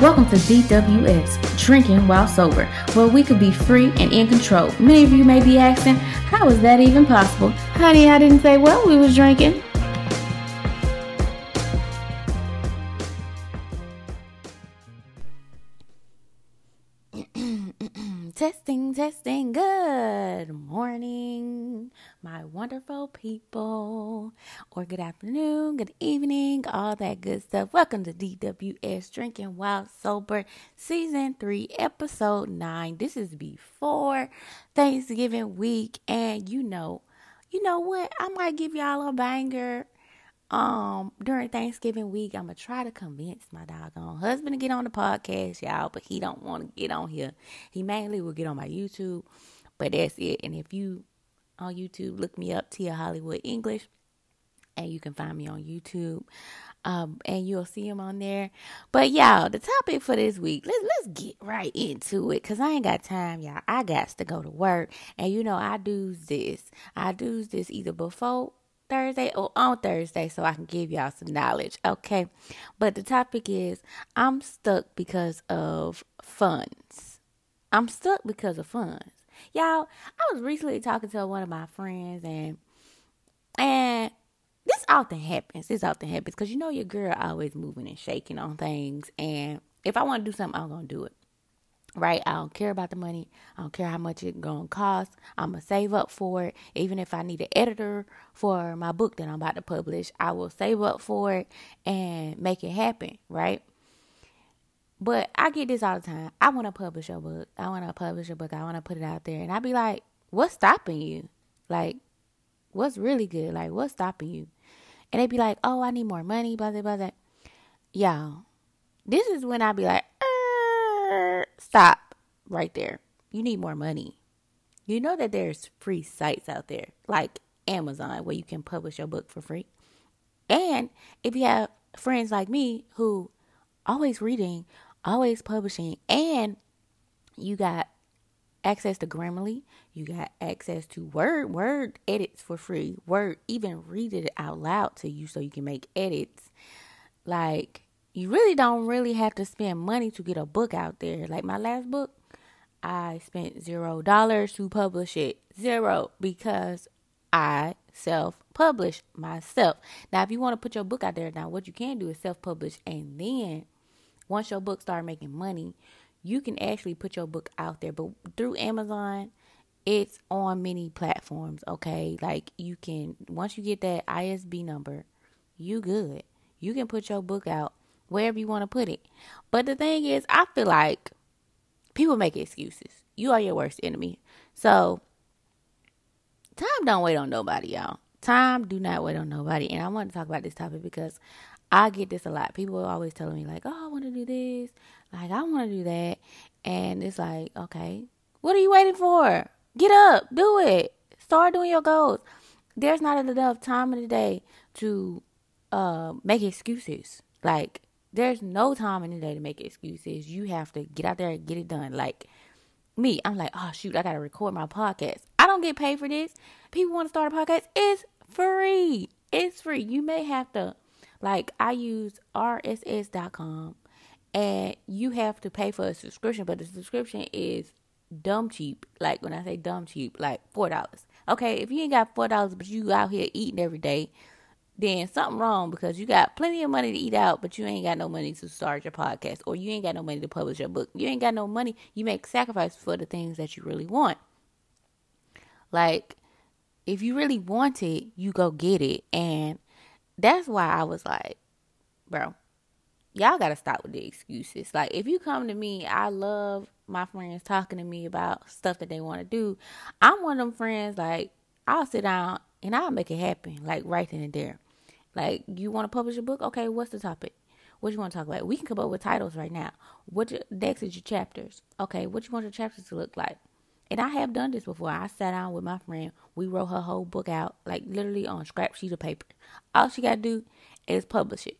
Welcome 0.00 0.26
to 0.30 0.36
DWS, 0.36 1.58
Drinking 1.58 2.08
While 2.08 2.26
Sober, 2.26 2.64
where 2.94 3.06
we 3.06 3.22
could 3.22 3.38
be 3.38 3.52
free 3.52 3.92
and 3.96 4.12
in 4.12 4.26
control. 4.26 4.72
Many 4.80 5.04
of 5.04 5.12
you 5.12 5.24
may 5.24 5.40
be 5.40 5.58
asking, 5.58 5.94
how 5.94 6.48
is 6.48 6.60
that 6.62 6.80
even 6.80 7.06
possible? 7.06 7.50
Honey, 7.50 8.10
I 8.10 8.18
didn't 8.18 8.40
say 8.40 8.58
well, 8.58 8.84
we 8.84 8.96
was 8.96 9.14
drinking. 9.14 9.62
My 22.22 22.44
wonderful 22.44 23.08
people. 23.08 24.32
Or 24.72 24.84
good 24.84 24.98
afternoon, 24.98 25.76
good 25.76 25.92
evening, 26.00 26.64
all 26.66 26.96
that 26.96 27.20
good 27.20 27.42
stuff. 27.44 27.72
Welcome 27.72 28.04
to 28.04 28.12
DWS 28.12 29.12
Drinking 29.12 29.56
While 29.56 29.88
Sober, 30.00 30.44
Season 30.76 31.36
3, 31.38 31.68
Episode 31.78 32.48
9. 32.48 32.96
This 32.96 33.16
is 33.16 33.34
before 33.34 34.30
Thanksgiving 34.74 35.56
week. 35.56 36.00
And 36.08 36.48
you 36.48 36.62
know, 36.62 37.02
you 37.50 37.62
know 37.62 37.78
what? 37.78 38.12
I 38.18 38.28
might 38.30 38.56
give 38.56 38.74
y'all 38.74 39.08
a 39.08 39.12
banger 39.12 39.86
um 40.50 41.12
during 41.22 41.50
Thanksgiving 41.50 42.10
week, 42.10 42.34
I'm 42.34 42.44
gonna 42.44 42.54
try 42.54 42.82
to 42.82 42.90
convince 42.90 43.44
my 43.52 43.66
doggone 43.66 44.18
husband 44.18 44.54
to 44.54 44.56
get 44.56 44.70
on 44.70 44.84
the 44.84 44.90
podcast, 44.90 45.60
y'all, 45.60 45.90
but 45.90 46.02
he 46.02 46.20
don't 46.20 46.42
want 46.42 46.74
to 46.74 46.80
get 46.80 46.90
on 46.90 47.10
here. 47.10 47.32
He 47.70 47.82
mainly 47.82 48.22
will 48.22 48.32
get 48.32 48.46
on 48.46 48.56
my 48.56 48.66
YouTube, 48.66 49.24
but 49.76 49.92
that's 49.92 50.14
it. 50.16 50.40
And 50.42 50.54
if 50.54 50.72
you 50.72 51.04
on 51.58 51.74
YouTube, 51.74 52.18
look 52.18 52.36
me 52.38 52.52
up 52.52 52.70
Tia 52.70 52.94
Hollywood 52.94 53.40
English, 53.44 53.88
and 54.76 54.88
you 54.88 55.00
can 55.00 55.14
find 55.14 55.36
me 55.36 55.48
on 55.48 55.62
YouTube. 55.64 56.24
Um, 56.84 57.18
and 57.24 57.46
you'll 57.46 57.64
see 57.64 57.86
him 57.86 58.00
on 58.00 58.20
there. 58.20 58.50
But 58.92 59.10
y'all, 59.10 59.50
the 59.50 59.58
topic 59.58 60.00
for 60.00 60.14
this 60.14 60.38
week, 60.38 60.64
let's 60.64 60.84
let's 60.84 61.20
get 61.20 61.34
right 61.42 61.72
into 61.74 62.30
it, 62.30 62.42
cause 62.42 62.60
I 62.60 62.70
ain't 62.70 62.84
got 62.84 63.02
time, 63.02 63.40
y'all. 63.40 63.60
I 63.66 63.82
got 63.82 64.08
to 64.10 64.24
go 64.24 64.40
to 64.40 64.48
work, 64.48 64.92
and 65.18 65.32
you 65.32 65.42
know 65.42 65.56
I 65.56 65.76
do 65.76 66.14
this. 66.14 66.70
I 66.96 67.12
do 67.12 67.44
this 67.44 67.70
either 67.70 67.92
before 67.92 68.52
Thursday 68.88 69.30
or 69.34 69.52
on 69.54 69.78
Thursday 69.78 70.28
so 70.28 70.44
I 70.44 70.54
can 70.54 70.64
give 70.64 70.90
y'all 70.90 71.12
some 71.14 71.32
knowledge. 71.32 71.78
Okay. 71.84 72.26
But 72.78 72.94
the 72.94 73.02
topic 73.02 73.48
is 73.48 73.82
I'm 74.16 74.40
stuck 74.40 74.94
because 74.96 75.42
of 75.48 76.04
funds. 76.22 77.20
I'm 77.70 77.88
stuck 77.88 78.22
because 78.24 78.58
of 78.58 78.66
funds. 78.66 79.17
Y'all, 79.52 79.88
I 80.18 80.32
was 80.32 80.42
recently 80.42 80.80
talking 80.80 81.08
to 81.10 81.26
one 81.26 81.42
of 81.42 81.48
my 81.48 81.66
friends 81.66 82.24
and 82.24 82.58
and 83.56 84.10
this 84.64 84.84
often 84.88 85.18
happens. 85.18 85.66
This 85.68 85.82
often 85.82 86.08
happens 86.08 86.34
because 86.34 86.50
you 86.50 86.58
know 86.58 86.68
your 86.68 86.84
girl 86.84 87.14
always 87.18 87.54
moving 87.54 87.88
and 87.88 87.98
shaking 87.98 88.38
on 88.38 88.56
things 88.56 89.10
and 89.18 89.60
if 89.84 89.96
I 89.96 90.02
want 90.02 90.24
to 90.24 90.30
do 90.30 90.36
something, 90.36 90.60
I'm 90.60 90.68
gonna 90.68 90.86
do 90.86 91.04
it 91.04 91.12
right? 91.94 92.22
I 92.26 92.34
don't 92.34 92.52
care 92.54 92.70
about 92.70 92.90
the 92.90 92.96
money. 92.96 93.28
I 93.56 93.62
don't 93.62 93.72
care 93.72 93.88
how 93.88 93.98
much 93.98 94.22
it's 94.22 94.38
gonna 94.38 94.68
cost. 94.68 95.12
I'm 95.36 95.52
gonna 95.52 95.62
save 95.62 95.92
up 95.94 96.10
for 96.10 96.44
it. 96.44 96.56
Even 96.74 96.98
if 96.98 97.14
I 97.14 97.22
need 97.22 97.40
an 97.40 97.48
editor 97.54 98.06
for 98.32 98.76
my 98.76 98.92
book 98.92 99.16
that 99.16 99.28
I'm 99.28 99.34
about 99.34 99.54
to 99.56 99.62
publish, 99.62 100.10
I 100.20 100.32
will 100.32 100.50
save 100.50 100.82
up 100.82 101.00
for 101.00 101.32
it 101.34 101.52
and 101.84 102.38
make 102.38 102.62
it 102.62 102.70
happen, 102.70 103.18
right? 103.28 103.62
But 105.00 105.30
I 105.36 105.50
get 105.50 105.68
this 105.68 105.82
all 105.82 106.00
the 106.00 106.06
time. 106.06 106.30
I 106.40 106.48
want 106.48 106.66
to 106.66 106.72
publish 106.72 107.08
a 107.08 107.20
book. 107.20 107.48
I 107.56 107.68
want 107.68 107.86
to 107.86 107.92
publish 107.92 108.30
a 108.30 108.36
book. 108.36 108.52
I 108.52 108.62
want 108.62 108.76
to 108.76 108.82
put 108.82 108.96
it 108.96 109.02
out 109.04 109.24
there, 109.24 109.40
and 109.40 109.52
I 109.52 109.60
be 109.60 109.72
like, 109.72 110.02
"What's 110.30 110.54
stopping 110.54 111.00
you? 111.00 111.28
Like, 111.68 111.96
what's 112.72 112.98
really 112.98 113.26
good? 113.26 113.54
Like, 113.54 113.70
what's 113.70 113.92
stopping 113.92 114.30
you?" 114.30 114.48
And 115.12 115.22
they 115.22 115.26
be 115.26 115.38
like, 115.38 115.58
"Oh, 115.62 115.82
I 115.82 115.90
need 115.92 116.04
more 116.04 116.24
money." 116.24 116.56
Blah 116.56 116.72
blah 116.72 116.96
blah. 116.96 117.10
Y'all, 117.92 118.44
this 119.08 119.26
is 119.28 119.44
when 119.44 119.62
I'd 119.62 119.76
be 119.76 119.84
like, 119.84 120.04
er, 120.22 121.46
stop 121.56 122.14
right 122.46 122.72
there. 122.74 123.00
You 123.30 123.42
need 123.42 123.58
more 123.58 123.74
money. 123.74 124.18
You 124.84 125.00
know 125.00 125.16
that 125.16 125.32
there's 125.32 125.70
free 125.80 126.02
sites 126.02 126.48
out 126.48 126.68
there 126.68 126.88
like 127.06 127.40
Amazon 127.66 128.24
where 128.24 128.36
you 128.36 128.44
can 128.44 128.62
publish 128.62 128.98
your 128.98 129.06
book 129.06 129.30
for 129.30 129.40
free. 129.40 129.66
And 130.48 130.90
if 131.24 131.34
you 131.34 131.44
have 131.44 131.70
friends 131.96 132.30
like 132.30 132.50
me 132.50 132.84
who 132.94 133.30
always 133.86 134.20
reading, 134.20 134.66
always 135.04 135.42
publishing, 135.42 135.96
and 136.08 136.56
you 137.36 137.56
got 137.56 137.88
access 138.64 138.98
to 138.98 139.06
Grammarly, 139.06 139.62
you 139.94 140.04
got 140.04 140.32
access 140.40 140.86
to 140.86 141.04
Word, 141.04 141.50
Word 141.50 141.98
edits 142.06 142.42
for 142.42 142.56
free. 142.56 142.96
Word 143.06 143.38
even 143.48 143.86
read 143.86 144.12
it 144.12 144.30
out 144.36 144.58
loud 144.58 144.96
to 144.96 145.10
you 145.10 145.26
so 145.26 145.40
you 145.40 145.50
can 145.50 145.64
make 145.64 145.88
edits. 145.96 146.50
Like 147.24 147.82
you 148.12 148.28
really 148.30 148.54
don't 148.54 148.86
really 148.86 149.12
have 149.14 149.34
to 149.36 149.44
spend 149.44 149.78
money 149.78 150.10
to 150.10 150.22
get 150.22 150.36
a 150.36 150.46
book 150.46 150.74
out 150.74 150.98
there. 151.00 151.26
Like 151.26 151.44
my 151.44 151.56
last 151.58 151.90
book, 151.90 152.10
I 152.82 153.20
spent 153.24 153.62
zero 153.62 154.02
dollars 154.02 154.52
to 154.54 154.68
publish 154.68 155.16
it. 155.16 155.38
Zero 155.60 156.10
because 156.20 156.88
I 157.32 157.74
self 157.92 158.42
publish 158.54 159.02
myself. 159.14 159.76
Now, 160.12 160.22
if 160.22 160.30
you 160.30 160.40
want 160.40 160.54
to 160.54 160.56
put 160.56 160.74
your 160.74 160.84
book 160.84 161.04
out 161.04 161.14
there, 161.14 161.30
now 161.34 161.48
what 161.48 161.66
you 161.66 161.72
can 161.72 161.98
do 161.98 162.08
is 162.08 162.18
self 162.18 162.40
publish, 162.42 162.78
and 162.86 163.18
then 163.18 163.66
once 164.28 164.50
your 164.50 164.60
book 164.60 164.80
start 164.82 165.04
making 165.04 165.32
money, 165.32 165.74
you 166.22 166.40
can 166.40 166.58
actually 166.58 166.94
put 166.94 167.16
your 167.16 167.26
book 167.26 167.50
out 167.58 167.80
there. 167.80 167.92
But 167.92 168.10
through 168.36 168.56
Amazon, 168.56 169.30
it's 169.86 170.18
on 170.30 170.62
many 170.62 170.90
platforms. 170.90 171.64
Okay, 171.66 172.18
like 172.20 172.50
you 172.58 172.76
can 172.76 173.16
once 173.28 173.56
you 173.56 173.64
get 173.64 173.80
that 173.80 174.04
ISBN 174.06 174.66
number, 174.66 175.04
you 175.56 175.80
good. 175.80 176.22
You 176.60 176.74
can 176.74 176.86
put 176.86 177.08
your 177.08 177.22
book 177.22 177.46
out 177.46 177.72
wherever 178.08 178.38
you 178.38 178.46
want 178.46 178.62
to 178.62 178.66
put 178.66 178.88
it. 178.88 179.00
But 179.50 179.66
the 179.66 179.76
thing 179.76 180.04
is, 180.04 180.24
I 180.28 180.46
feel 180.54 180.66
like 180.66 181.12
people 181.94 182.16
make 182.16 182.36
excuses. 182.36 183.02
You 183.16 183.32
are 183.32 183.40
your 183.40 183.54
worst 183.54 183.80
enemy. 183.82 184.18
So 184.54 185.00
time 186.56 186.84
don't 186.84 187.02
wait 187.02 187.16
on 187.16 187.30
nobody, 187.30 187.68
y'all. 187.68 188.00
Time 188.20 188.66
do 188.66 188.80
not 188.80 189.04
wait 189.04 189.16
on 189.16 189.28
nobody. 189.28 189.70
And 189.70 189.82
I 189.82 189.88
want 189.88 190.10
to 190.10 190.18
talk 190.18 190.28
about 190.28 190.42
this 190.42 190.54
topic 190.54 190.82
because 190.82 191.18
I 191.70 191.90
get 191.90 192.10
this 192.10 192.26
a 192.26 192.30
lot. 192.30 192.54
People 192.54 192.78
are 192.78 192.90
always 192.90 193.14
telling 193.14 193.34
me 193.36 193.44
like, 193.44 193.62
"Oh, 193.64 193.84
I 193.84 193.88
want 193.88 194.04
to 194.04 194.10
do 194.10 194.24
this." 194.24 194.70
Like, 195.12 195.30
"I 195.30 195.42
want 195.42 195.70
to 195.70 195.76
do 195.76 195.84
that." 195.84 196.18
And 196.64 197.02
it's 197.02 197.18
like, 197.18 197.50
"Okay, 197.56 198.04
what 198.40 198.56
are 198.56 198.60
you 198.60 198.70
waiting 198.70 198.94
for? 198.94 199.46
Get 199.76 199.90
up, 199.90 200.28
do 200.34 200.58
it. 200.58 200.94
Start 201.18 201.54
doing 201.54 201.70
your 201.70 201.82
goals." 201.82 202.20
There's 202.76 203.00
not 203.00 203.18
enough 203.18 203.60
time 203.60 203.92
in 203.92 204.02
the 204.02 204.08
day 204.08 204.42
to 204.74 205.22
uh, 205.72 206.14
make 206.24 206.42
excuses. 206.42 207.22
Like 207.42 207.82
there's 208.12 208.42
no 208.42 208.74
time 208.74 209.04
in 209.04 209.10
the 209.10 209.20
day 209.20 209.34
to 209.34 209.40
make 209.40 209.60
excuses. 209.60 210.30
You 210.30 210.44
have 210.44 210.72
to 210.72 210.84
get 210.84 211.06
out 211.06 211.18
there 211.18 211.30
and 211.30 211.46
get 211.46 211.58
it 211.58 211.68
done. 211.68 211.92
Like 211.92 212.26
me, 212.96 213.20
I'm 213.24 213.36
like, 213.36 213.50
oh 213.54 213.70
shoot, 213.72 213.96
I 213.96 214.02
gotta 214.02 214.20
record 214.20 214.54
my 214.54 214.66
podcast. 214.66 215.18
I 215.38 215.46
don't 215.46 215.60
get 215.60 215.76
paid 215.76 215.98
for 215.98 216.08
this. 216.08 216.34
People 216.70 216.94
want 216.94 217.06
to 217.06 217.10
start 217.10 217.32
a 217.32 217.36
podcast. 217.36 217.62
It's 217.76 218.04
free. 218.28 219.08
It's 219.30 219.60
free. 219.60 219.82
You 219.82 220.02
may 220.02 220.24
have 220.24 220.52
to, 220.52 220.74
like, 221.20 221.50
I 221.58 221.72
use 221.72 222.20
RSS.com, 222.34 223.74
and 224.34 224.76
you 224.86 225.10
have 225.10 225.40
to 225.40 225.50
pay 225.50 225.70
for 225.70 225.88
a 225.88 225.94
subscription, 225.94 226.44
but 226.44 226.58
the 226.58 226.64
subscription 226.64 227.26
is 227.32 227.72
dumb 228.22 228.50
cheap. 228.50 228.86
Like 229.00 229.22
when 229.22 229.32
I 229.32 229.44
say 229.44 229.56
dumb 229.56 229.86
cheap, 229.86 230.18
like 230.18 230.40
four 230.50 230.68
dollars. 230.68 231.06
Okay, 231.28 231.56
if 231.56 231.70
you 231.70 231.82
ain't 231.82 231.92
got 231.92 232.14
four 232.14 232.28
dollars, 232.28 232.54
but 232.54 232.66
you 232.66 232.92
out 232.92 233.10
here 233.10 233.28
eating 233.34 233.60
every 233.60 233.78
day, 233.78 234.10
then 234.78 235.08
something 235.08 235.38
wrong 235.38 235.70
because 235.70 235.98
you 235.98 236.06
got 236.06 236.36
plenty 236.36 236.62
of 236.62 236.70
money 236.70 236.92
to 236.92 236.98
eat 236.98 237.14
out, 237.14 237.42
but 237.42 237.58
you 237.58 237.66
ain't 237.66 237.84
got 237.84 237.98
no 237.98 238.08
money 238.08 238.32
to 238.32 238.48
start 238.48 238.84
your 238.84 238.92
podcast 238.92 239.40
or 239.44 239.56
you 239.56 239.70
ain't 239.72 239.84
got 239.84 239.96
no 239.96 240.02
money 240.02 240.20
to 240.20 240.28
publish 240.28 240.60
your 240.60 240.68
book. 240.68 240.88
You 240.94 241.08
ain't 241.08 241.20
got 241.20 241.34
no 241.34 241.48
money. 241.48 241.76
You 241.94 242.04
make 242.04 242.26
sacrifices 242.26 242.78
for 242.80 242.96
the 242.96 243.04
things 243.04 243.36
that 243.38 243.56
you 243.56 243.64
really 243.64 243.86
want. 243.86 244.18
Like, 245.72 246.16
if 246.86 247.02
you 247.02 247.16
really 247.16 247.38
want 247.38 247.82
it, 247.82 248.06
you 248.16 248.30
go 248.32 248.50
get 248.50 248.80
it. 248.80 249.02
And 249.12 249.58
that's 250.18 250.48
why 250.48 250.66
I 250.66 250.82
was 250.84 251.06
like, 251.06 251.38
bro, 252.10 252.34
y'all 253.12 253.38
got 253.38 253.50
to 253.50 253.56
stop 253.56 253.82
with 253.82 253.92
the 253.92 254.06
excuses. 254.06 254.74
Like, 254.74 254.90
if 254.92 255.06
you 255.06 255.18
come 255.18 255.48
to 255.48 255.54
me, 255.54 255.86
I 255.86 256.08
love 256.08 256.68
my 256.86 257.04
friends 257.06 257.42
talking 257.42 257.78
to 257.78 257.84
me 257.84 258.04
about 258.06 258.50
stuff 258.50 258.78
that 258.80 258.88
they 258.88 259.00
want 259.00 259.20
to 259.20 259.24
do. 259.24 259.56
I'm 260.02 260.22
one 260.22 260.40
of 260.40 260.46
them 260.46 260.52
friends, 260.52 260.98
like, 260.98 261.30
I'll 261.66 261.86
sit 261.86 262.02
down 262.02 262.40
and 262.62 262.74
I'll 262.74 262.90
make 262.90 263.10
it 263.10 263.18
happen, 263.18 263.60
like, 263.64 263.82
right 263.84 264.10
then 264.10 264.20
and 264.20 264.32
there. 264.32 264.58
Like, 265.14 265.44
you 265.46 265.70
want 265.70 265.84
to 265.84 265.96
publish 265.96 266.16
a 266.16 266.22
book? 266.22 266.42
Okay, 266.42 266.68
what's 266.68 266.90
the 266.90 266.98
topic? 266.98 267.34
What 267.80 267.92
you 267.92 267.98
want 267.98 268.12
to 268.12 268.18
talk 268.18 268.26
about? 268.26 268.46
We 268.46 268.56
can 268.56 268.66
come 268.66 268.78
up 268.80 268.90
with 268.90 269.02
titles 269.02 269.36
right 269.36 269.52
now. 269.52 269.70
What 270.06 270.30
your, 270.30 270.40
next 270.50 270.82
is 270.82 270.96
your 270.96 271.02
chapters? 271.02 271.62
Okay, 271.78 272.06
what 272.06 272.26
you 272.26 272.32
want 272.32 272.44
your 272.44 272.50
chapters 272.50 272.86
to 272.86 272.96
look 272.96 273.16
like? 273.16 273.38
And 273.90 274.00
I 274.00 274.08
have 274.08 274.32
done 274.32 274.50
this 274.50 274.64
before. 274.64 274.90
I 274.90 275.06
sat 275.06 275.30
down 275.30 275.52
with 275.52 275.64
my 275.64 275.78
friend. 275.78 276.12
We 276.34 276.46
wrote 276.46 276.66
her 276.66 276.82
whole 276.82 277.06
book 277.06 277.28
out, 277.28 277.56
like 277.64 277.84
literally 277.86 278.26
on 278.26 278.44
scrap 278.44 278.74
sheet 278.74 278.92
of 278.92 278.98
paper. 278.98 279.26
All 279.74 279.88
she 279.88 280.02
got 280.02 280.16
to 280.16 280.20
do 280.20 280.44
is 280.86 281.04
publish 281.04 281.46
it. 281.46 281.56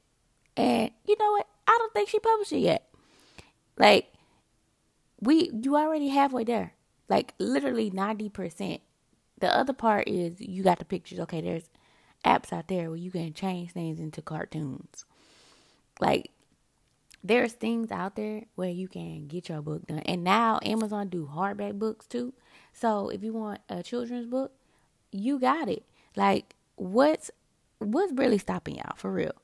And 0.56 0.90
you 1.06 1.16
know 1.18 1.32
what? 1.32 1.46
I 1.66 1.76
don't 1.78 1.92
think 1.94 2.08
she 2.08 2.18
published 2.18 2.52
it 2.52 2.58
yet. 2.58 2.88
Like, 3.78 4.12
we, 5.20 5.50
you 5.62 5.76
already 5.76 6.08
halfway 6.08 6.44
there. 6.44 6.74
Like, 7.08 7.34
literally 7.38 7.90
90%. 7.90 8.80
The 9.40 9.56
other 9.56 9.72
part 9.72 10.08
is 10.08 10.40
you 10.40 10.62
got 10.62 10.78
the 10.78 10.84
pictures. 10.84 11.20
Okay, 11.20 11.40
there's 11.40 11.70
apps 12.24 12.52
out 12.52 12.68
there 12.68 12.90
where 12.90 12.98
you 12.98 13.10
can 13.10 13.32
change 13.32 13.72
things 13.72 14.00
into 14.00 14.20
cartoons. 14.20 15.04
Like, 16.00 16.30
there's 17.22 17.52
things 17.52 17.90
out 17.90 18.16
there 18.16 18.44
where 18.54 18.70
you 18.70 18.88
can 18.88 19.26
get 19.26 19.48
your 19.48 19.60
book 19.60 19.86
done. 19.86 19.98
And 20.00 20.24
now 20.24 20.60
Amazon 20.62 21.08
do 21.08 21.30
hardback 21.32 21.78
books 21.78 22.06
too. 22.06 22.32
So 22.72 23.08
if 23.08 23.22
you 23.22 23.32
want 23.32 23.60
a 23.68 23.82
children's 23.82 24.26
book, 24.26 24.52
you 25.10 25.38
got 25.38 25.68
it. 25.68 25.84
Like 26.16 26.54
what's 26.76 27.30
what's 27.78 28.12
really 28.12 28.38
stopping 28.38 28.76
y'all 28.76 28.96
for 28.96 29.12
real? 29.12 29.34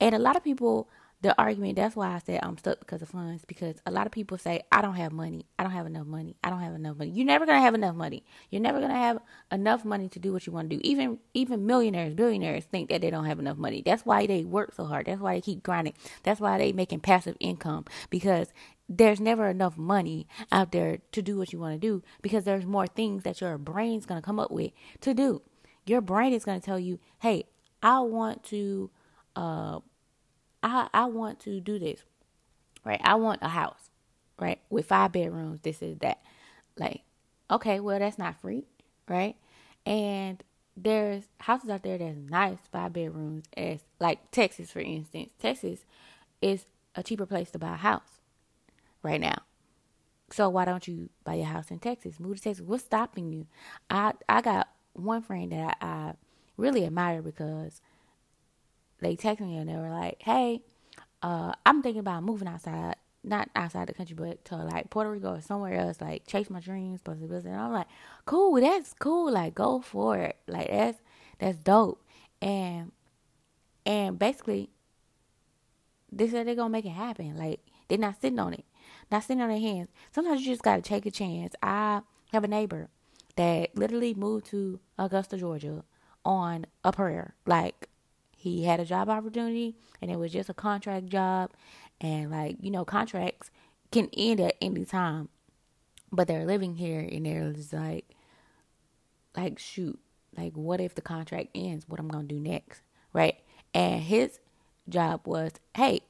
And 0.00 0.14
a 0.14 0.18
lot 0.18 0.36
of 0.36 0.44
people 0.44 0.88
the 1.20 1.34
argument 1.40 1.74
that's 1.74 1.96
why 1.96 2.14
I 2.14 2.20
said 2.20 2.40
I'm 2.44 2.56
stuck 2.58 2.78
because 2.78 3.02
of 3.02 3.08
funds 3.08 3.44
because 3.44 3.76
a 3.84 3.90
lot 3.90 4.06
of 4.06 4.12
people 4.12 4.38
say 4.38 4.62
I 4.70 4.80
don't 4.80 4.94
have 4.94 5.10
money. 5.10 5.46
I 5.58 5.64
don't 5.64 5.72
have 5.72 5.86
enough 5.86 6.06
money. 6.06 6.36
I 6.44 6.50
don't 6.50 6.60
have 6.60 6.74
enough 6.74 6.96
money. 6.96 7.10
You're 7.10 7.26
never 7.26 7.44
to 7.44 7.54
have 7.58 7.74
enough 7.74 7.96
money. 7.96 8.22
You're 8.50 8.62
never 8.62 8.80
to 8.80 8.86
have 8.88 9.18
enough 9.50 9.84
money 9.84 10.08
to 10.10 10.20
do 10.20 10.32
what 10.32 10.46
you 10.46 10.52
want 10.52 10.70
to 10.70 10.76
do. 10.76 10.80
Even 10.84 11.18
even 11.34 11.66
millionaires, 11.66 12.14
billionaires 12.14 12.64
think 12.64 12.88
that 12.90 13.00
they 13.00 13.10
don't 13.10 13.24
have 13.24 13.40
enough 13.40 13.56
money. 13.58 13.82
That's 13.84 14.06
why 14.06 14.26
they 14.26 14.44
work 14.44 14.74
so 14.74 14.84
hard. 14.84 15.06
That's 15.06 15.20
why 15.20 15.34
they 15.34 15.40
keep 15.40 15.64
grinding. 15.64 15.94
That's 16.22 16.40
why 16.40 16.56
they 16.58 16.72
making 16.72 17.00
passive 17.00 17.36
income 17.40 17.86
because 18.10 18.52
there's 18.88 19.20
never 19.20 19.48
enough 19.48 19.76
money 19.76 20.28
out 20.52 20.70
there 20.70 20.98
to 21.12 21.20
do 21.20 21.36
what 21.36 21.52
you 21.52 21.58
want 21.58 21.74
to 21.74 21.80
do 21.80 22.02
because 22.22 22.44
there's 22.44 22.64
more 22.64 22.86
things 22.86 23.24
that 23.24 23.40
your 23.40 23.58
brain's 23.58 24.06
to 24.06 24.22
come 24.22 24.38
up 24.38 24.52
with 24.52 24.70
to 25.00 25.14
do. 25.14 25.42
Your 25.84 26.00
brain 26.00 26.32
is 26.32 26.44
to 26.60 26.64
tell 26.64 26.78
you, 26.78 27.00
"Hey, 27.18 27.44
I 27.82 28.00
want 28.00 28.44
to 28.44 28.90
uh 29.34 29.80
I 30.62 30.88
I 30.92 31.04
want 31.06 31.40
to 31.40 31.60
do 31.60 31.78
this. 31.78 32.02
Right? 32.84 33.00
I 33.02 33.16
want 33.16 33.40
a 33.42 33.48
house, 33.48 33.90
right? 34.38 34.60
With 34.70 34.86
five 34.86 35.12
bedrooms, 35.12 35.60
this 35.62 35.82
is 35.82 35.98
that. 35.98 36.20
Like, 36.76 37.02
okay, 37.50 37.80
well 37.80 37.98
that's 37.98 38.18
not 38.18 38.40
free, 38.40 38.64
right? 39.08 39.36
And 39.84 40.42
there's 40.76 41.24
houses 41.40 41.70
out 41.70 41.82
there 41.82 41.98
that's 41.98 42.16
nice 42.16 42.58
five 42.70 42.92
bedrooms 42.92 43.44
as 43.56 43.80
like 43.98 44.30
Texas 44.30 44.70
for 44.70 44.80
instance. 44.80 45.30
Texas 45.40 45.80
is 46.40 46.66
a 46.94 47.02
cheaper 47.02 47.26
place 47.26 47.50
to 47.50 47.58
buy 47.58 47.74
a 47.74 47.76
house 47.76 48.20
right 49.02 49.20
now. 49.20 49.38
So 50.30 50.48
why 50.48 50.64
don't 50.64 50.86
you 50.86 51.08
buy 51.24 51.34
your 51.34 51.46
house 51.46 51.70
in 51.70 51.78
Texas? 51.78 52.20
Move 52.20 52.36
to 52.36 52.42
Texas. 52.42 52.64
What's 52.64 52.84
stopping 52.84 53.32
you? 53.32 53.46
I 53.90 54.12
I 54.28 54.40
got 54.40 54.68
one 54.92 55.22
friend 55.22 55.52
that 55.52 55.78
I, 55.80 55.86
I 55.86 56.14
really 56.56 56.84
admire 56.84 57.22
because 57.22 57.80
they 59.00 59.16
texted 59.16 59.40
me 59.40 59.56
and 59.56 59.68
they 59.68 59.76
were 59.76 59.90
like, 59.90 60.22
"Hey, 60.22 60.62
uh, 61.22 61.52
I'm 61.66 61.82
thinking 61.82 62.00
about 62.00 62.22
moving 62.24 62.48
outside, 62.48 62.96
not 63.24 63.50
outside 63.56 63.88
the 63.88 63.94
country, 63.94 64.16
but 64.16 64.44
to 64.46 64.56
like 64.56 64.90
Puerto 64.90 65.10
Rico 65.10 65.34
or 65.34 65.40
somewhere 65.40 65.74
else, 65.74 66.00
like 66.00 66.26
chase 66.26 66.50
my 66.50 66.60
dreams, 66.60 67.00
possibilities." 67.02 67.46
And 67.46 67.56
I'm 67.56 67.72
like, 67.72 67.88
"Cool, 68.24 68.60
that's 68.60 68.94
cool. 68.94 69.32
Like, 69.32 69.54
go 69.54 69.80
for 69.80 70.18
it. 70.18 70.36
Like, 70.46 70.68
that's 70.70 70.98
that's 71.38 71.58
dope." 71.58 72.02
And 72.42 72.92
and 73.86 74.18
basically, 74.18 74.70
they 76.12 76.28
said 76.28 76.46
they're 76.46 76.54
gonna 76.54 76.70
make 76.70 76.86
it 76.86 76.90
happen. 76.90 77.36
Like, 77.36 77.60
they're 77.88 77.98
not 77.98 78.20
sitting 78.20 78.38
on 78.38 78.54
it, 78.54 78.64
not 79.10 79.22
sitting 79.24 79.42
on 79.42 79.48
their 79.48 79.60
hands. 79.60 79.88
Sometimes 80.12 80.40
you 80.42 80.52
just 80.52 80.62
gotta 80.62 80.82
take 80.82 81.06
a 81.06 81.10
chance. 81.10 81.54
I 81.62 82.02
have 82.32 82.44
a 82.44 82.48
neighbor 82.48 82.88
that 83.36 83.76
literally 83.76 84.14
moved 84.14 84.46
to 84.46 84.80
Augusta, 84.98 85.36
Georgia, 85.36 85.84
on 86.24 86.66
a 86.84 86.92
prayer. 86.92 87.34
Like 87.46 87.88
he 88.38 88.64
had 88.64 88.78
a 88.78 88.84
job 88.84 89.08
opportunity 89.08 89.74
and 90.00 90.10
it 90.10 90.18
was 90.18 90.32
just 90.32 90.48
a 90.48 90.54
contract 90.54 91.06
job 91.06 91.50
and 92.00 92.30
like 92.30 92.56
you 92.60 92.70
know 92.70 92.84
contracts 92.84 93.50
can 93.90 94.08
end 94.16 94.40
at 94.40 94.54
any 94.60 94.84
time 94.84 95.28
but 96.12 96.28
they're 96.28 96.46
living 96.46 96.76
here 96.76 97.00
and 97.00 97.26
they're 97.26 97.52
just 97.52 97.72
like 97.72 98.06
like 99.36 99.58
shoot 99.58 99.98
like 100.36 100.52
what 100.54 100.80
if 100.80 100.94
the 100.94 101.02
contract 101.02 101.48
ends? 101.54 101.84
What 101.88 101.98
i'm 101.98 102.08
gonna 102.08 102.28
do 102.28 102.38
next? 102.38 102.82
Right? 103.12 103.38
And 103.74 104.02
his 104.02 104.38
job 104.88 105.22
was 105.26 105.52
hey 105.74 106.00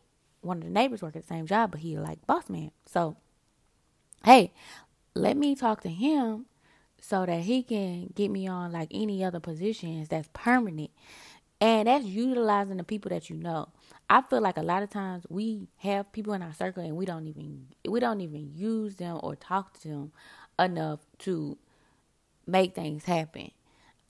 one 0.43 0.59
of 0.59 0.65
the 0.65 0.71
neighbors 0.71 1.03
work 1.03 1.17
at 1.17 1.23
the 1.23 1.29
same 1.29 1.47
job 1.47 1.71
but 1.71 1.81
he 1.81 1.99
like 1.99 2.27
boss 2.27 2.51
man. 2.51 2.73
So 2.85 3.17
hey 4.25 4.53
let 5.15 5.37
me 5.37 5.55
talk 5.55 5.81
to 5.81 5.89
him 5.89 6.45
so 7.01 7.25
that 7.25 7.43
he 7.43 7.63
can 7.63 8.13
get 8.15 8.31
me 8.31 8.47
on 8.47 8.73
like 8.73 8.89
any 8.91 9.25
other 9.25 9.41
positions 9.41 10.09
that's 10.09 10.29
permanent 10.35 10.91
and 11.61 11.89
that's 11.89 12.05
utilizing 12.05 12.77
the 12.77 12.85
people 12.85 13.11
that 13.11 13.29
you 13.31 13.37
know. 13.37 13.69
I 14.09 14.23
feel 14.23 14.41
like 14.41 14.57
a 14.57 14.63
lot 14.63 14.83
of 14.83 14.91
times 14.91 15.25
we 15.29 15.69
have 15.79 16.13
people 16.13 16.33
in 16.33 16.43
our 16.43 16.55
circle 16.55 16.83
and 16.83 16.97
we 16.97 17.05
don't 17.05 17.27
even 17.27 17.67
we 17.89 18.01
don't 18.01 18.21
even 18.21 18.53
use 18.55 18.97
them 18.97 19.19
or 19.23 19.35
talk 19.37 19.79
to 19.81 19.89
them 19.89 20.13
enough 20.59 21.01
to 21.21 21.59
make 22.47 22.75
things 22.75 23.05
happen. 23.05 23.51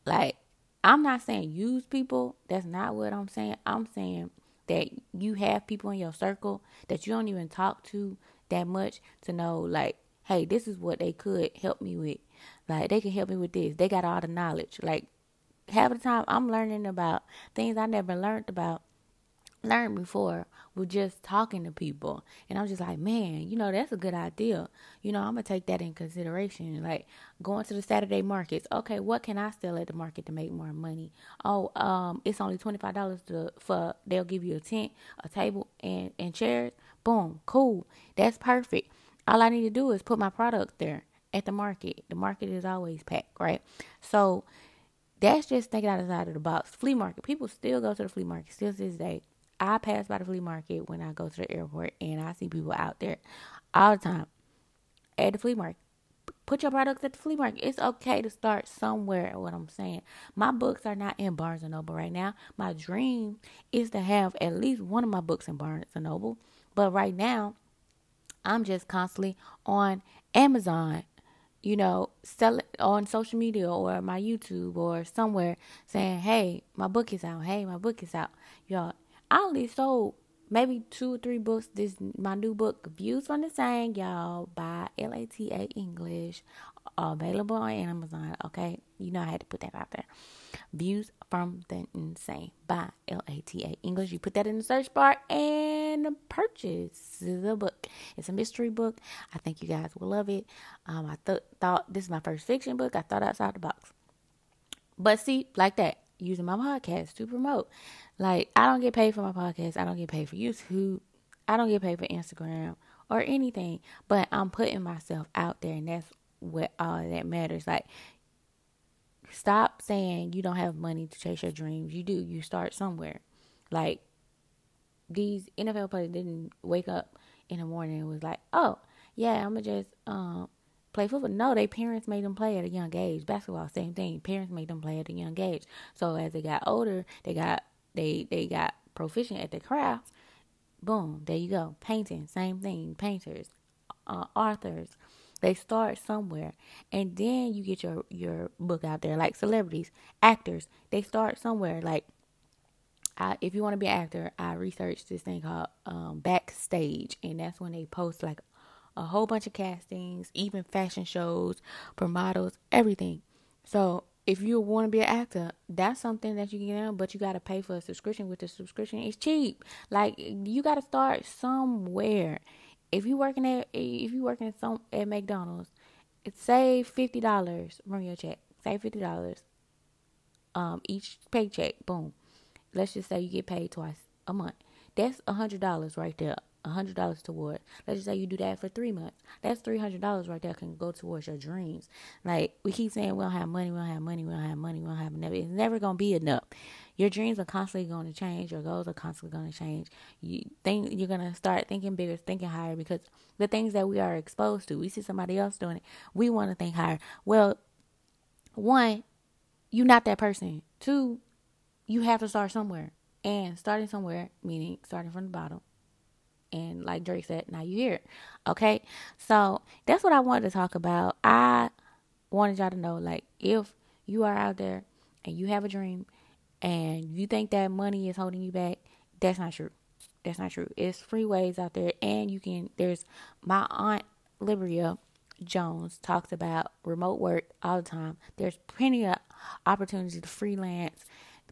Like 0.04 0.36
I'm 0.84 1.02
not 1.02 1.22
saying 1.22 1.52
use 1.52 1.84
people. 1.86 2.36
That's 2.48 2.66
not 2.66 2.94
what 2.94 3.12
I'm 3.12 3.28
saying. 3.28 3.56
I'm 3.66 3.88
saying 3.94 4.30
that 4.68 4.88
you 5.12 5.34
have 5.34 5.66
people 5.66 5.90
in 5.90 5.98
your 5.98 6.12
circle 6.12 6.62
that 6.88 7.06
you 7.06 7.12
don't 7.14 7.28
even 7.28 7.48
talk 7.48 7.82
to 7.84 8.16
that 8.50 8.66
much 8.66 9.00
to 9.22 9.32
know 9.32 9.58
like, 9.58 9.96
hey, 10.24 10.44
this 10.44 10.68
is 10.68 10.78
what 10.78 10.98
they 10.98 11.12
could 11.12 11.50
help 11.60 11.80
me 11.80 11.96
with. 11.96 12.18
Like 12.68 12.90
they 12.90 13.00
can 13.00 13.10
help 13.10 13.30
me 13.30 13.36
with 13.36 13.52
this. 13.52 13.74
They 13.76 13.88
got 13.88 14.04
all 14.04 14.20
the 14.20 14.28
knowledge. 14.28 14.78
Like 14.82 15.06
half 15.70 15.92
the 15.92 15.98
time 15.98 16.24
I'm 16.28 16.50
learning 16.50 16.86
about 16.86 17.24
things 17.54 17.76
I 17.76 17.86
never 17.86 18.14
learned 18.14 18.48
about 18.48 18.82
learned 19.62 19.96
before 19.96 20.46
with 20.74 20.88
just 20.88 21.22
talking 21.22 21.64
to 21.64 21.72
people. 21.72 22.24
And 22.48 22.58
I'm 22.58 22.66
just 22.68 22.80
like 22.80 22.98
man 22.98 23.48
you 23.48 23.56
know 23.56 23.72
that's 23.72 23.92
a 23.92 23.96
good 23.96 24.14
idea. 24.14 24.68
You 25.02 25.12
know 25.12 25.20
I'm 25.20 25.34
gonna 25.34 25.42
take 25.42 25.66
that 25.66 25.80
in 25.82 25.94
consideration. 25.94 26.82
Like 26.82 27.06
going 27.42 27.64
to 27.64 27.74
the 27.74 27.82
Saturday 27.82 28.22
markets. 28.22 28.66
Okay 28.70 29.00
what 29.00 29.22
can 29.22 29.38
I 29.38 29.50
sell 29.50 29.78
at 29.78 29.88
the 29.88 29.92
market 29.92 30.26
to 30.26 30.32
make 30.32 30.52
more 30.52 30.72
money? 30.72 31.12
Oh 31.44 31.70
um 31.76 32.22
it's 32.24 32.40
only 32.40 32.58
$25 32.58 33.24
to 33.26 33.52
for 33.58 33.94
they'll 34.06 34.24
give 34.24 34.44
you 34.44 34.56
a 34.56 34.60
tent 34.60 34.92
a 35.22 35.28
table 35.28 35.68
and 35.80 36.12
and 36.18 36.34
chairs. 36.34 36.72
Boom 37.04 37.40
cool. 37.46 37.86
That's 38.16 38.38
perfect. 38.38 38.92
All 39.26 39.42
I 39.42 39.48
need 39.48 39.62
to 39.62 39.70
do 39.70 39.90
is 39.90 40.02
put 40.02 40.18
my 40.18 40.30
product 40.30 40.78
there 40.78 41.04
at 41.34 41.44
the 41.44 41.52
market. 41.52 42.04
The 42.08 42.14
market 42.14 42.48
is 42.48 42.64
always 42.64 43.02
packed 43.02 43.38
right? 43.40 43.60
So 44.00 44.44
that's 45.20 45.46
just 45.46 45.70
thinking 45.70 45.90
outside 45.90 46.28
of 46.28 46.34
the 46.34 46.40
box. 46.40 46.70
Flea 46.70 46.94
market. 46.94 47.24
People 47.24 47.48
still 47.48 47.80
go 47.80 47.94
to 47.94 48.02
the 48.04 48.08
flea 48.08 48.24
market 48.24 48.52
still 48.52 48.72
to 48.72 48.78
this 48.78 48.96
day. 48.96 49.22
I 49.60 49.78
pass 49.78 50.06
by 50.06 50.18
the 50.18 50.24
flea 50.24 50.40
market 50.40 50.88
when 50.88 51.00
I 51.02 51.12
go 51.12 51.28
to 51.28 51.36
the 51.36 51.50
airport 51.50 51.94
and 52.00 52.20
I 52.20 52.32
see 52.32 52.48
people 52.48 52.72
out 52.72 53.00
there 53.00 53.16
all 53.74 53.96
the 53.96 54.02
time 54.04 54.26
at 55.16 55.32
the 55.32 55.38
flea 55.38 55.54
market. 55.54 55.76
Put 56.46 56.62
your 56.62 56.70
products 56.70 57.04
at 57.04 57.12
the 57.12 57.18
flea 57.18 57.36
market. 57.36 57.66
It's 57.66 57.78
okay 57.78 58.22
to 58.22 58.30
start 58.30 58.68
somewhere. 58.68 59.32
What 59.34 59.52
I'm 59.52 59.68
saying, 59.68 60.02
my 60.36 60.50
books 60.50 60.86
are 60.86 60.94
not 60.94 61.14
in 61.18 61.34
Barnes 61.34 61.62
and 61.62 61.72
Noble 61.72 61.94
right 61.94 62.12
now. 62.12 62.34
My 62.56 62.72
dream 62.72 63.38
is 63.72 63.90
to 63.90 64.00
have 64.00 64.36
at 64.40 64.56
least 64.56 64.80
one 64.80 65.04
of 65.04 65.10
my 65.10 65.20
books 65.20 65.48
in 65.48 65.56
Barnes 65.56 65.86
and 65.94 66.04
Noble, 66.04 66.38
but 66.74 66.92
right 66.92 67.14
now, 67.14 67.54
I'm 68.44 68.64
just 68.64 68.88
constantly 68.88 69.36
on 69.66 70.02
Amazon 70.34 71.02
you 71.62 71.76
know, 71.76 72.10
sell 72.22 72.58
it 72.58 72.76
on 72.78 73.06
social 73.06 73.38
media 73.38 73.70
or 73.70 74.00
my 74.00 74.20
YouTube 74.20 74.76
or 74.76 75.04
somewhere 75.04 75.56
saying, 75.86 76.20
hey, 76.20 76.62
my 76.76 76.88
book 76.88 77.12
is 77.12 77.24
out. 77.24 77.44
Hey, 77.44 77.64
my 77.64 77.76
book 77.76 78.02
is 78.02 78.14
out. 78.14 78.30
Y'all, 78.66 78.92
I 79.30 79.38
only 79.38 79.66
sold 79.66 80.14
maybe 80.50 80.82
two 80.90 81.14
or 81.14 81.18
three 81.18 81.38
books. 81.38 81.68
This 81.74 81.96
my 82.16 82.34
new 82.34 82.54
book, 82.54 82.88
Views 82.96 83.26
from 83.26 83.42
the 83.42 83.48
Insane, 83.48 83.94
y'all, 83.94 84.48
by 84.54 84.88
LATA 84.98 85.68
English, 85.76 86.42
available 86.96 87.56
on 87.56 87.70
Amazon. 87.70 88.36
Okay, 88.44 88.80
you 88.98 89.10
know 89.10 89.20
I 89.20 89.26
had 89.26 89.40
to 89.40 89.46
put 89.46 89.60
that 89.60 89.74
out 89.74 89.90
there. 89.90 90.04
Views 90.72 91.10
from 91.30 91.60
the 91.68 91.86
Insane 91.94 92.52
by 92.66 92.90
LATA 93.10 93.76
English. 93.82 94.12
You 94.12 94.18
put 94.18 94.34
that 94.34 94.46
in 94.46 94.58
the 94.58 94.64
search 94.64 94.92
bar 94.94 95.16
and 95.28 95.57
purchase 96.28 97.18
the 97.20 97.56
book. 97.56 97.86
It's 98.16 98.28
a 98.28 98.32
mystery 98.32 98.70
book. 98.70 98.98
I 99.34 99.38
think 99.38 99.62
you 99.62 99.68
guys 99.68 99.90
will 99.98 100.08
love 100.08 100.28
it. 100.28 100.46
Um, 100.86 101.06
I 101.06 101.16
th- 101.24 101.42
thought 101.60 101.92
this 101.92 102.04
is 102.04 102.10
my 102.10 102.20
first 102.20 102.46
fiction 102.46 102.76
book. 102.76 102.96
I 102.96 103.02
thought 103.02 103.22
outside 103.22 103.54
the 103.54 103.60
box. 103.60 103.92
But 104.98 105.20
see, 105.20 105.46
like 105.56 105.76
that, 105.76 105.98
using 106.18 106.44
my 106.44 106.56
podcast 106.56 107.14
to 107.14 107.26
promote. 107.26 107.68
Like, 108.18 108.50
I 108.56 108.66
don't 108.66 108.80
get 108.80 108.94
paid 108.94 109.14
for 109.14 109.22
my 109.22 109.32
podcast. 109.32 109.76
I 109.76 109.84
don't 109.84 109.96
get 109.96 110.08
paid 110.08 110.28
for 110.28 110.36
YouTube. 110.36 111.00
I 111.46 111.56
don't 111.56 111.68
get 111.68 111.82
paid 111.82 111.98
for 111.98 112.06
Instagram 112.06 112.76
or 113.08 113.22
anything. 113.22 113.80
But 114.08 114.28
I'm 114.32 114.50
putting 114.50 114.82
myself 114.82 115.28
out 115.34 115.60
there, 115.60 115.74
and 115.74 115.88
that's 115.88 116.06
what 116.40 116.72
all 116.78 117.08
that 117.08 117.26
matters. 117.26 117.66
Like, 117.66 117.86
stop 119.30 119.82
saying 119.82 120.32
you 120.32 120.42
don't 120.42 120.56
have 120.56 120.74
money 120.74 121.06
to 121.06 121.18
chase 121.18 121.42
your 121.42 121.52
dreams. 121.52 121.94
You 121.94 122.02
do. 122.02 122.24
You 122.24 122.42
start 122.42 122.74
somewhere. 122.74 123.20
Like, 123.70 124.00
these 125.10 125.48
NFL 125.58 125.90
players 125.90 126.10
didn't 126.10 126.52
wake 126.62 126.88
up 126.88 127.18
in 127.48 127.58
the 127.58 127.64
morning 127.64 128.00
and 128.00 128.08
was 128.08 128.22
like, 128.22 128.40
oh, 128.52 128.78
yeah, 129.14 129.44
I'm 129.44 129.52
going 129.52 129.64
to 129.64 129.82
just 129.82 129.94
um, 130.06 130.48
play 130.92 131.08
football. 131.08 131.30
No, 131.30 131.54
they 131.54 131.66
parents 131.66 132.08
made 132.08 132.24
them 132.24 132.34
play 132.34 132.58
at 132.58 132.64
a 132.64 132.68
young 132.68 132.94
age. 132.94 133.26
Basketball, 133.26 133.68
same 133.68 133.94
thing. 133.94 134.20
Parents 134.20 134.52
made 134.52 134.68
them 134.68 134.80
play 134.80 135.00
at 135.00 135.08
a 135.08 135.12
young 135.12 135.38
age. 135.38 135.64
So 135.94 136.16
as 136.16 136.32
they 136.32 136.42
got 136.42 136.62
older, 136.66 137.04
they 137.24 137.34
got 137.34 137.64
they 137.94 138.26
they 138.30 138.46
got 138.46 138.74
proficient 138.94 139.40
at 139.40 139.50
the 139.50 139.60
craft. 139.60 140.12
Boom, 140.82 141.22
there 141.24 141.36
you 141.36 141.48
go. 141.48 141.76
Painting, 141.80 142.28
same 142.28 142.60
thing. 142.60 142.94
Painters, 142.96 143.48
uh, 144.06 144.26
authors, 144.36 144.90
they 145.40 145.54
start 145.54 145.98
somewhere, 145.98 146.54
and 146.92 147.16
then 147.16 147.52
you 147.54 147.62
get 147.62 147.82
your 147.82 148.04
your 148.10 148.50
book 148.60 148.84
out 148.84 149.02
there. 149.02 149.16
Like 149.16 149.36
celebrities, 149.36 149.90
actors, 150.22 150.68
they 150.90 151.02
start 151.02 151.38
somewhere. 151.38 151.80
Like 151.80 152.04
I, 153.18 153.36
if 153.40 153.54
you 153.54 153.62
want 153.62 153.74
to 153.74 153.78
be 153.78 153.88
an 153.88 154.00
actor, 154.00 154.30
I 154.38 154.54
researched 154.54 155.08
this 155.08 155.22
thing 155.22 155.42
called 155.42 155.66
um, 155.86 156.20
Backstage, 156.20 157.16
and 157.22 157.40
that's 157.40 157.60
when 157.60 157.72
they 157.72 157.84
post 157.84 158.22
like 158.22 158.40
a 158.96 159.02
whole 159.02 159.26
bunch 159.26 159.46
of 159.46 159.52
castings, 159.52 160.30
even 160.34 160.62
fashion 160.62 161.04
shows 161.04 161.60
for 161.96 162.06
models, 162.06 162.58
everything. 162.70 163.22
So 163.64 164.04
if 164.26 164.40
you 164.40 164.60
want 164.60 164.86
to 164.86 164.90
be 164.90 165.00
an 165.00 165.08
actor, 165.08 165.50
that's 165.68 166.00
something 166.00 166.36
that 166.36 166.52
you 166.52 166.60
can 166.60 166.68
get 166.68 166.78
on, 166.78 166.96
but 166.96 167.12
you 167.12 167.18
got 167.18 167.32
to 167.32 167.40
pay 167.40 167.60
for 167.60 167.76
a 167.76 167.80
subscription. 167.80 168.28
With 168.28 168.38
the 168.38 168.48
subscription, 168.48 169.00
it's 169.00 169.16
cheap. 169.16 169.64
Like 169.90 170.14
you 170.16 170.62
got 170.62 170.76
to 170.76 170.82
start 170.82 171.26
somewhere. 171.26 172.38
If 172.92 173.04
you 173.04 173.16
working 173.18 173.46
at 173.46 173.68
if 173.72 174.12
you 174.12 174.22
working 174.22 174.48
at 174.48 174.58
some 174.60 174.80
at 174.92 175.08
McDonald's, 175.08 175.70
save 176.34 176.86
fifty 176.86 177.20
dollars 177.20 177.80
from 177.88 178.02
your 178.02 178.16
check. 178.16 178.38
Save 178.62 178.82
fifty 178.82 179.00
dollars. 179.00 179.42
Um, 180.54 180.80
each 180.88 181.18
paycheck. 181.30 181.74
Boom 181.84 182.12
let's 182.78 182.94
just 182.94 183.08
say 183.08 183.20
you 183.20 183.28
get 183.28 183.46
paid 183.46 183.70
twice 183.70 183.96
a 184.26 184.32
month. 184.32 184.54
That's 184.94 185.20
a 185.26 185.34
hundred 185.34 185.60
dollars 185.60 185.96
right 185.96 186.16
there. 186.16 186.36
A 186.64 186.70
hundred 186.70 186.96
dollars 186.96 187.22
toward. 187.22 187.60
Let's 187.86 187.98
just 187.98 188.06
say 188.06 188.16
you 188.16 188.26
do 188.26 188.36
that 188.38 188.60
for 188.60 188.68
three 188.68 188.92
months. 188.92 189.22
That's 189.42 189.60
three 189.60 189.78
hundred 189.78 190.00
dollars 190.00 190.28
right 190.28 190.42
there 190.42 190.54
can 190.54 190.76
go 190.76 190.92
towards 190.92 191.26
your 191.26 191.36
dreams. 191.36 191.88
Like 192.24 192.56
we 192.64 192.72
keep 192.72 192.92
saying, 192.92 193.14
we 193.16 193.22
don't 193.22 193.32
have 193.32 193.48
money, 193.48 193.70
we 193.70 193.78
don't 193.78 193.86
have 193.86 194.02
money, 194.02 194.24
we 194.24 194.32
don't 194.32 194.42
have 194.42 194.58
money, 194.58 194.80
we 194.80 194.86
don't 194.86 194.96
have 194.96 195.14
enough. 195.14 195.32
It's 195.32 195.48
never 195.48 195.78
gonna 195.78 195.96
be 195.96 196.14
enough. 196.14 196.44
Your 196.96 197.10
dreams 197.10 197.38
are 197.38 197.44
constantly 197.44 197.88
going 197.88 198.06
to 198.06 198.12
change. 198.12 198.50
Your 198.50 198.60
goals 198.60 198.88
are 198.88 198.92
constantly 198.92 199.38
going 199.38 199.52
to 199.52 199.56
change. 199.56 199.86
You 200.20 200.42
think 200.64 200.88
you're 200.90 201.06
gonna 201.08 201.34
start 201.34 201.68
thinking 201.68 201.94
bigger, 201.94 202.16
thinking 202.16 202.48
higher 202.48 202.74
because 202.74 203.00
the 203.38 203.46
things 203.46 203.72
that 203.72 203.88
we 203.88 204.00
are 204.00 204.16
exposed 204.16 204.68
to, 204.68 204.78
we 204.78 204.88
see 204.88 205.02
somebody 205.02 205.38
else 205.38 205.56
doing 205.58 205.76
it. 205.76 205.82
We 206.12 206.28
want 206.28 206.50
to 206.50 206.56
think 206.56 206.74
higher. 206.74 206.98
Well, 207.24 207.58
one, 208.54 209.04
you're 209.70 209.86
not 209.86 210.04
that 210.06 210.18
person. 210.18 210.62
Two, 210.80 211.20
you 211.88 212.02
have 212.02 212.20
to 212.20 212.28
start 212.28 212.52
somewhere. 212.52 212.92
And 213.24 213.58
starting 213.58 213.88
somewhere, 213.88 214.30
meaning 214.44 214.78
starting 214.86 215.10
from 215.10 215.24
the 215.24 215.30
bottom. 215.30 215.60
And 216.52 216.84
like 216.84 217.02
Drake 217.02 217.26
said, 217.26 217.46
now 217.50 217.62
you 217.62 217.76
hear 217.76 217.94
it. 217.94 218.06
Okay? 218.46 218.80
So 219.18 219.62
that's 219.86 220.04
what 220.04 220.12
I 220.12 220.20
wanted 220.20 220.42
to 220.42 220.50
talk 220.52 220.76
about. 220.76 221.16
I 221.24 221.70
wanted 222.30 222.58
y'all 222.58 222.70
to 222.70 222.76
know, 222.76 222.96
like, 222.96 223.24
if 223.40 223.74
you 224.06 224.22
are 224.22 224.34
out 224.34 224.56
there 224.56 224.84
and 225.24 225.36
you 225.36 225.48
have 225.48 225.64
a 225.64 225.68
dream 225.68 226.06
and 226.62 227.04
you 227.04 227.26
think 227.26 227.50
that 227.50 227.70
money 227.70 228.08
is 228.08 228.16
holding 228.16 228.40
you 228.40 228.52
back, 228.52 228.78
that's 229.20 229.38
not 229.38 229.52
true. 229.52 229.70
That's 230.24 230.38
not 230.38 230.52
true. 230.52 230.68
It's 230.76 231.00
free 231.00 231.24
ways 231.24 231.58
out 231.58 231.74
there, 231.74 231.92
and 232.02 232.30
you 232.30 232.40
can. 232.40 232.70
There's 232.76 233.04
my 233.40 233.66
aunt 233.70 234.02
Libria 234.40 234.98
Jones 235.42 235.98
talks 236.02 236.32
about 236.32 236.72
remote 236.84 237.20
work 237.20 237.44
all 237.62 237.76
the 237.76 237.82
time. 237.88 238.16
There's 238.36 238.58
plenty 238.66 239.06
of 239.06 239.16
opportunities 239.66 240.20
to 240.20 240.28
freelance 240.28 241.04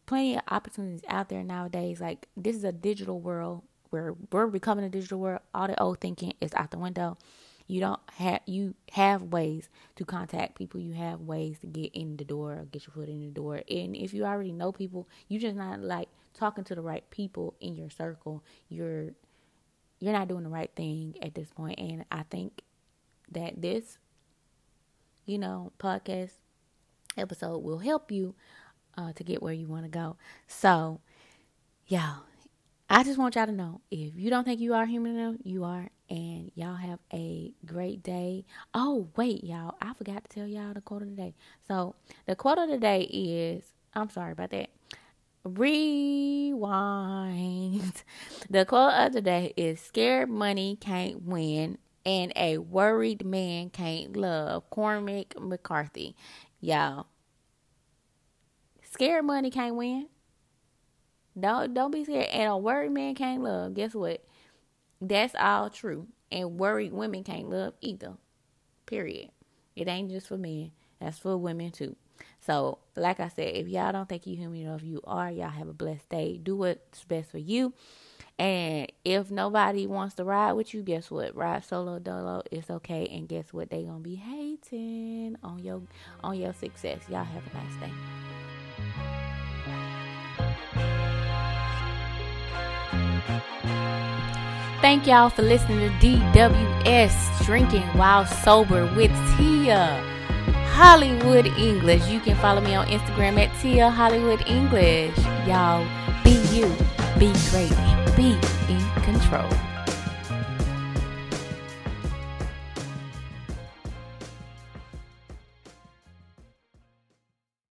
plenty 0.06 0.36
of 0.36 0.42
opportunities 0.48 1.02
out 1.08 1.28
there 1.28 1.42
nowadays. 1.42 2.00
Like 2.00 2.28
this 2.36 2.56
is 2.56 2.64
a 2.64 2.72
digital 2.72 3.20
world 3.20 3.62
where 3.90 4.14
we're 4.32 4.46
becoming 4.46 4.84
a 4.84 4.88
digital 4.88 5.18
world. 5.18 5.40
All 5.54 5.66
the 5.66 5.80
old 5.80 6.00
thinking 6.00 6.34
is 6.40 6.54
out 6.54 6.70
the 6.70 6.78
window. 6.78 7.18
You 7.66 7.80
don't 7.80 8.00
have 8.14 8.40
you 8.46 8.74
have 8.92 9.22
ways 9.22 9.68
to 9.96 10.04
contact 10.04 10.56
people. 10.56 10.80
You 10.80 10.92
have 10.94 11.20
ways 11.20 11.58
to 11.60 11.66
get 11.66 11.92
in 11.94 12.16
the 12.16 12.24
door, 12.24 12.66
get 12.70 12.86
your 12.86 12.94
foot 12.94 13.08
in 13.08 13.20
the 13.20 13.32
door. 13.32 13.62
And 13.68 13.96
if 13.96 14.14
you 14.14 14.24
already 14.24 14.52
know 14.52 14.70
people, 14.70 15.08
you 15.28 15.40
just 15.40 15.56
not 15.56 15.80
like 15.80 16.08
talking 16.32 16.64
to 16.64 16.74
the 16.74 16.82
right 16.82 17.08
people 17.10 17.54
in 17.60 17.74
your 17.74 17.90
circle. 17.90 18.44
You're 18.68 19.10
you're 19.98 20.12
not 20.12 20.28
doing 20.28 20.44
the 20.44 20.50
right 20.50 20.70
thing 20.76 21.16
at 21.22 21.34
this 21.34 21.50
point. 21.50 21.78
And 21.78 22.04
I 22.12 22.22
think 22.24 22.62
that 23.32 23.60
this, 23.60 23.98
you 25.24 25.38
know, 25.38 25.72
podcast 25.78 26.32
episode 27.16 27.58
will 27.58 27.78
help 27.78 28.12
you 28.12 28.34
uh, 28.96 29.12
to 29.14 29.24
get 29.24 29.42
where 29.42 29.52
you 29.52 29.66
want 29.66 29.84
to 29.84 29.90
go. 29.90 30.16
So, 30.46 31.00
y'all, 31.86 32.22
I 32.88 33.02
just 33.02 33.18
want 33.18 33.34
y'all 33.34 33.46
to 33.46 33.52
know 33.52 33.80
if 33.90 34.12
you 34.16 34.30
don't 34.30 34.44
think 34.44 34.60
you 34.60 34.74
are 34.74 34.86
human 34.86 35.16
enough, 35.18 35.36
you 35.42 35.64
are. 35.64 35.88
And 36.08 36.52
y'all 36.54 36.76
have 36.76 37.00
a 37.12 37.52
great 37.64 38.04
day. 38.04 38.44
Oh, 38.72 39.08
wait, 39.16 39.42
y'all. 39.42 39.74
I 39.82 39.92
forgot 39.92 40.22
to 40.22 40.30
tell 40.30 40.46
y'all 40.46 40.72
the 40.72 40.80
quote 40.80 41.02
of 41.02 41.10
the 41.10 41.16
day. 41.16 41.34
So, 41.66 41.96
the 42.26 42.36
quote 42.36 42.58
of 42.58 42.68
the 42.68 42.78
day 42.78 43.02
is 43.02 43.64
I'm 43.92 44.08
sorry 44.10 44.32
about 44.32 44.50
that. 44.50 44.70
Rewind. 45.44 46.52
The 48.48 48.64
quote 48.64 48.92
of 48.94 49.12
the 49.12 49.20
day 49.20 49.52
is 49.56 49.80
Scared 49.80 50.30
money 50.30 50.76
can't 50.80 51.22
win, 51.22 51.78
and 52.04 52.32
a 52.36 52.58
worried 52.58 53.24
man 53.24 53.70
can't 53.70 54.16
love. 54.16 54.70
Cormac 54.70 55.34
McCarthy. 55.40 56.14
Y'all, 56.60 57.06
Scared 58.96 59.26
money 59.26 59.50
can't 59.50 59.76
win. 59.76 60.08
Don't 61.38 61.74
don't 61.74 61.90
be 61.90 62.04
scared. 62.04 62.28
And 62.32 62.50
a 62.50 62.56
worried 62.56 62.92
man 62.92 63.14
can't 63.14 63.42
love. 63.42 63.74
Guess 63.74 63.94
what? 63.94 64.24
That's 65.02 65.34
all 65.38 65.68
true. 65.68 66.06
And 66.32 66.58
worried 66.58 66.94
women 66.94 67.22
can't 67.22 67.50
love 67.50 67.74
either. 67.82 68.14
Period. 68.86 69.28
It 69.74 69.86
ain't 69.86 70.10
just 70.10 70.28
for 70.28 70.38
men. 70.38 70.72
That's 70.98 71.18
for 71.18 71.36
women 71.36 71.72
too. 71.72 71.94
So, 72.40 72.78
like 72.96 73.20
I 73.20 73.28
said, 73.28 73.54
if 73.54 73.68
y'all 73.68 73.92
don't 73.92 74.08
think 74.08 74.26
you 74.26 74.34
human 74.34 74.62
enough, 74.62 74.82
you 74.82 75.02
are. 75.04 75.30
Y'all 75.30 75.50
have 75.50 75.68
a 75.68 75.74
blessed 75.74 76.08
day. 76.08 76.40
Do 76.42 76.56
what's 76.56 77.04
best 77.04 77.30
for 77.30 77.38
you. 77.38 77.74
And 78.38 78.90
if 79.04 79.30
nobody 79.30 79.86
wants 79.86 80.14
to 80.14 80.24
ride 80.24 80.52
with 80.52 80.72
you, 80.72 80.82
guess 80.82 81.10
what? 81.10 81.36
Ride 81.36 81.66
solo 81.66 81.98
dolo. 81.98 82.42
It's 82.50 82.70
okay. 82.70 83.06
And 83.12 83.28
guess 83.28 83.52
what? 83.52 83.68
They 83.68 83.82
gonna 83.82 83.98
be 83.98 84.14
hating 84.14 85.36
on 85.42 85.58
your 85.58 85.82
on 86.24 86.38
your 86.38 86.54
success. 86.54 87.02
Y'all 87.10 87.24
have 87.24 87.42
a 87.46 87.54
nice 87.54 87.76
day. 87.76 87.92
Thank 94.80 95.06
y'all 95.06 95.30
for 95.30 95.42
listening 95.42 95.80
to 95.80 96.06
DWS 96.06 97.44
Drinking 97.44 97.82
While 97.98 98.26
Sober 98.26 98.86
with 98.94 99.10
Tia 99.36 100.02
Hollywood 100.68 101.46
English. 101.58 102.06
You 102.08 102.20
can 102.20 102.36
follow 102.36 102.60
me 102.60 102.74
on 102.74 102.86
Instagram 102.86 103.38
at 103.38 103.58
Tia 103.60 103.90
Hollywood 103.90 104.46
English. 104.46 105.16
Y'all 105.46 105.86
be 106.22 106.34
you, 106.54 106.68
be 107.18 107.32
great, 107.50 107.72
be 108.16 108.38
in 108.68 109.02
control. 109.02 109.65